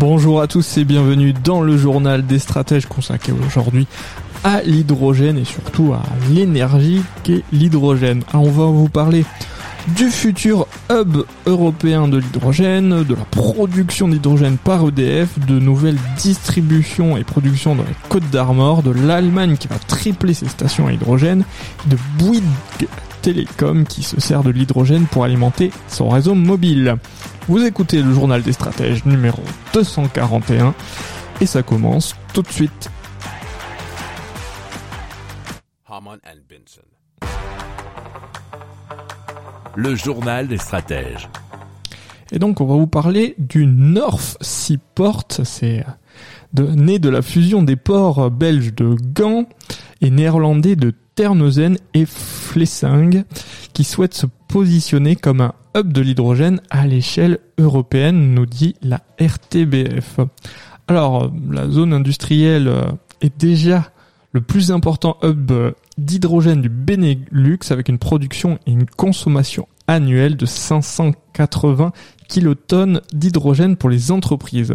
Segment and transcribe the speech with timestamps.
[0.00, 3.86] Bonjour à tous et bienvenue dans le journal des stratèges consacré aujourd'hui
[4.44, 6.00] à l'hydrogène et surtout à
[6.30, 8.22] l'énergie qu'est l'hydrogène.
[8.32, 9.26] Alors on va vous parler
[9.88, 17.18] du futur hub européen de l'hydrogène, de la production d'hydrogène par EDF, de nouvelles distributions
[17.18, 21.44] et productions dans les Côtes d'Armor, de l'Allemagne qui va tripler ses stations à hydrogène,
[21.88, 22.88] de Bouygues
[23.22, 26.96] Télécom qui se sert de l'hydrogène pour alimenter son réseau mobile.
[27.48, 29.42] Vous écoutez le journal des stratèges numéro
[29.74, 30.74] 241
[31.40, 32.90] et ça commence tout de suite.
[39.76, 41.28] Le journal des stratèges.
[42.32, 45.84] Et donc on va vous parler du North Seaport, c'est
[46.52, 49.46] de, né de la fusion des ports belges de Gand
[50.00, 53.24] et néerlandais de Terneuzen et Flessingue,
[53.72, 59.02] qui souhaite se positionner comme un hub de l'hydrogène à l'échelle européenne, nous dit la
[59.20, 60.20] RTBF.
[60.88, 63.90] Alors, la zone industrielle euh, est déjà
[64.32, 70.36] le plus important hub euh, d'hydrogène du Benelux avec une production et une consommation annuelle
[70.36, 71.92] de 580
[72.28, 74.74] kilotonnes d'hydrogène pour les entreprises.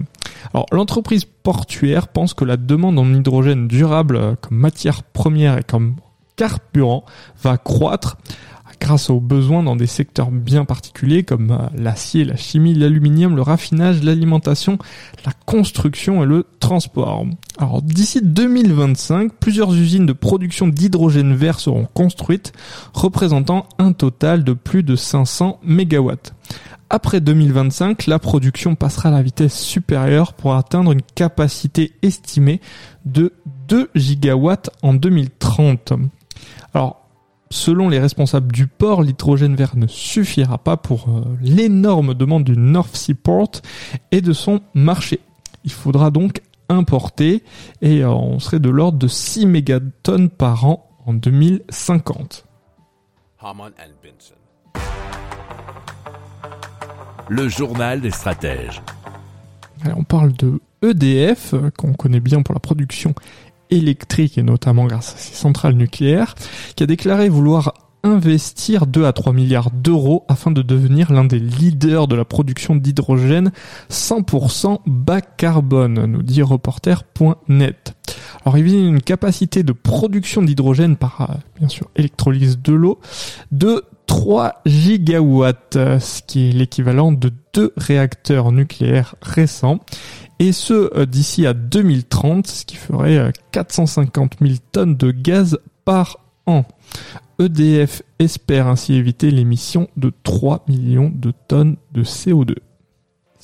[0.53, 5.63] Alors l'entreprise portuaire pense que la demande en hydrogène durable euh, comme matière première et
[5.63, 5.95] comme
[6.36, 7.05] carburant
[7.41, 8.17] va croître
[8.80, 13.41] grâce aux besoins dans des secteurs bien particuliers comme euh, l'acier, la chimie, l'aluminium, le
[13.41, 14.78] raffinage, l'alimentation,
[15.25, 17.25] la construction et le transport.
[17.58, 22.53] Alors d'ici 2025, plusieurs usines de production d'hydrogène vert seront construites,
[22.94, 26.34] représentant un total de plus de 500 mégawatts.
[26.90, 32.62] Après 2025, la production passera à la vitesse supérieure pour atteindre une capacité estimée
[33.06, 33.34] de
[33.67, 35.94] 2 gigawatts en 2030.
[36.75, 37.08] Alors,
[37.52, 42.58] selon les responsables du port, l'hydrogène vert ne suffira pas pour euh, l'énorme demande du
[42.58, 43.62] North Seaport
[44.12, 45.22] et de son marché.
[45.64, 47.46] Il faudra donc importer
[47.81, 52.46] et euh, on serait de l'ordre de 6 mégatonnes par an en 2050.
[53.40, 54.35] Haman and Benson.
[57.30, 58.81] Le journal des stratèges.
[59.85, 63.16] Alors, on parle de EDF, euh, qu'on connaît bien pour la production
[63.70, 66.36] électrique et notamment grâce à ses centrales nucléaires,
[66.76, 67.74] qui a déclaré vouloir
[68.06, 72.76] investir 2 à 3 milliards d'euros afin de devenir l'un des leaders de la production
[72.76, 73.52] d'hydrogène
[73.90, 77.96] 100% bas carbone, nous dit reporter.net.
[78.46, 83.00] Alors il vise une capacité de production d'hydrogène par, euh, bien sûr, électrolyse de l'eau
[83.52, 89.79] de 3 gigawatts, ce qui est l'équivalent de deux réacteurs nucléaires récents
[90.39, 95.57] et ce euh, d'ici à 2030, ce qui ferait euh, 450 000 tonnes de gaz
[95.85, 96.66] par an.
[97.39, 102.55] EDF espère ainsi éviter l'émission de 3 millions de tonnes de CO2.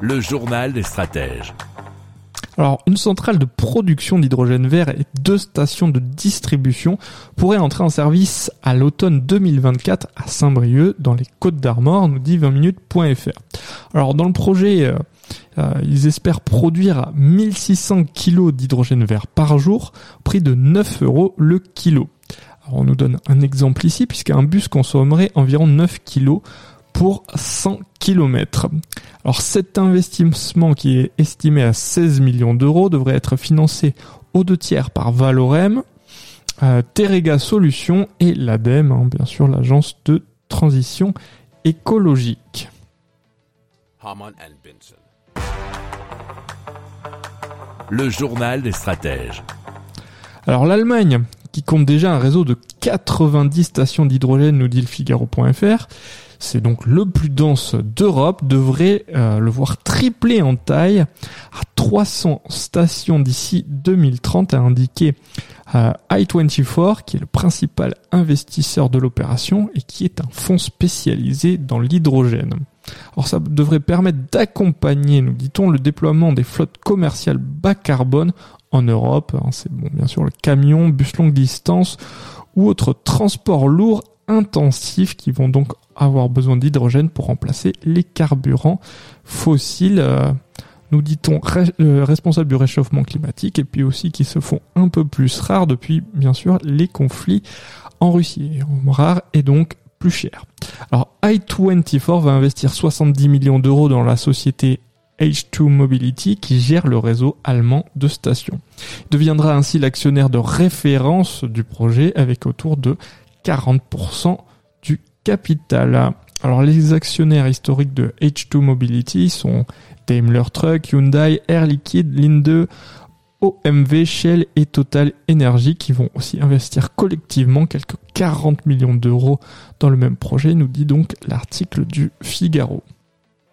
[0.00, 1.52] Le journal des stratèges.
[2.56, 6.98] Alors, une centrale de production d'hydrogène vert et deux stations de distribution
[7.34, 12.38] pourraient entrer en service à l'automne 2024 à Saint-Brieuc, dans les Côtes d'Armor, nous dit
[12.38, 13.38] 20minutes.fr.
[13.92, 14.98] Alors, dans le projet, euh,
[15.58, 19.92] euh, ils espèrent produire 1600 kg d'hydrogène vert par jour,
[20.22, 22.08] prix de 9 euros le kilo.
[22.66, 26.40] Alors, on nous donne un exemple ici, puisqu'un bus consommerait environ 9 kg
[26.98, 28.66] pour 100 km.
[29.22, 33.94] Alors cet investissement qui est estimé à 16 millions d'euros devrait être financé
[34.34, 35.84] aux deux tiers par Valorem,
[36.64, 41.14] euh, Terega Solutions et l'ADEME, hein, bien sûr l'agence de transition
[41.64, 42.68] écologique.
[47.90, 49.44] Le journal des stratèges.
[50.48, 51.22] Alors l'Allemagne,
[51.52, 55.86] qui compte déjà un réseau de 90 stations d'hydrogène, nous dit le Figaro.fr,
[56.38, 62.42] c'est donc le plus dense d'Europe, devrait euh, le voir tripler en taille à 300
[62.48, 65.16] stations d'ici 2030, a indiqué
[65.74, 71.58] euh, I24, qui est le principal investisseur de l'opération et qui est un fonds spécialisé
[71.58, 72.54] dans l'hydrogène.
[73.14, 78.32] Alors ça devrait permettre d'accompagner, nous dit-on, le déploiement des flottes commerciales bas carbone
[78.70, 79.34] en Europe.
[79.34, 81.96] Hein, c'est bon, bien sûr le camion, bus longue distance
[82.56, 88.80] ou autres transports lourds intensifs qui vont donc avoir besoin d'hydrogène pour remplacer les carburants
[89.24, 90.00] fossiles.
[90.00, 90.32] Euh,
[90.90, 91.40] nous dit-on
[91.80, 95.66] euh, responsables du réchauffement climatique et puis aussi qui se font un peu plus rares
[95.66, 97.42] depuis bien sûr les conflits
[98.00, 98.60] en Russie.
[98.86, 100.44] Rares et donc plus cher.
[100.90, 104.80] Alors i24 va investir 70 millions d'euros dans la société
[105.20, 108.60] H2 Mobility qui gère le réseau allemand de stations.
[109.06, 112.96] Il deviendra ainsi l'actionnaire de référence du projet avec autour de
[113.44, 114.38] 40%
[114.82, 116.12] du capital.
[116.42, 119.66] Alors les actionnaires historiques de H2 Mobility sont
[120.06, 122.68] Daimler Truck, Hyundai, Air Liquide, Linde,
[123.40, 129.38] OMV, Shell et Total Energy qui vont aussi investir collectivement quelques 40 millions d'euros
[129.78, 132.82] dans le même projet, nous dit donc l'article du Figaro.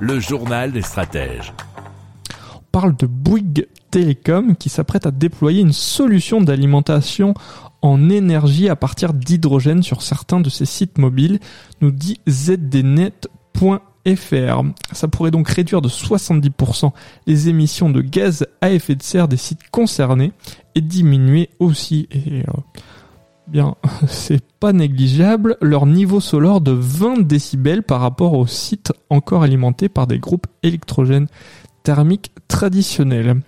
[0.00, 1.52] Le journal des stratèges.
[2.54, 7.34] On parle de Bouygues Télécom qui s'apprête à déployer une solution d'alimentation
[7.82, 11.40] en énergie à partir d'hydrogène sur certains de ses sites mobiles,
[11.80, 13.22] nous dit zdnet.fr.
[14.92, 16.92] Ça pourrait donc réduire de 70%
[17.26, 20.32] les émissions de gaz à effet de serre des sites concernés
[20.76, 22.52] et diminuer aussi, et euh,
[23.48, 29.42] bien, c'est pas négligeable, leur niveau sonore de 20 décibels par rapport aux sites encore
[29.42, 31.28] alimentés par des groupes électrogènes
[31.82, 33.40] thermiques traditionnels.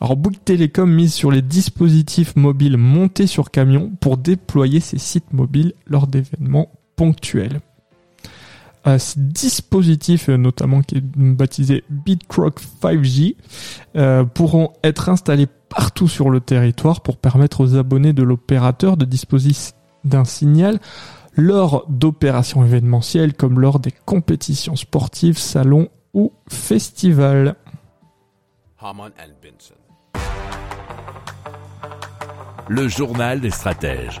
[0.00, 5.32] Alors Bouygues Telecom mise sur les dispositifs mobiles montés sur camion pour déployer ces sites
[5.32, 7.60] mobiles lors d'événements ponctuels
[8.98, 13.36] ces dispositifs, euh, notamment qui est baptisé BitCroc 5G,
[13.96, 19.04] euh, pourront être installés partout sur le territoire pour permettre aux abonnés de l'opérateur de
[19.04, 19.52] disposer
[20.04, 20.80] d'un signal
[21.36, 27.54] lors d'opérations événementielles comme lors des compétitions sportives, salons ou festivals.
[32.68, 34.20] Le journal des stratèges.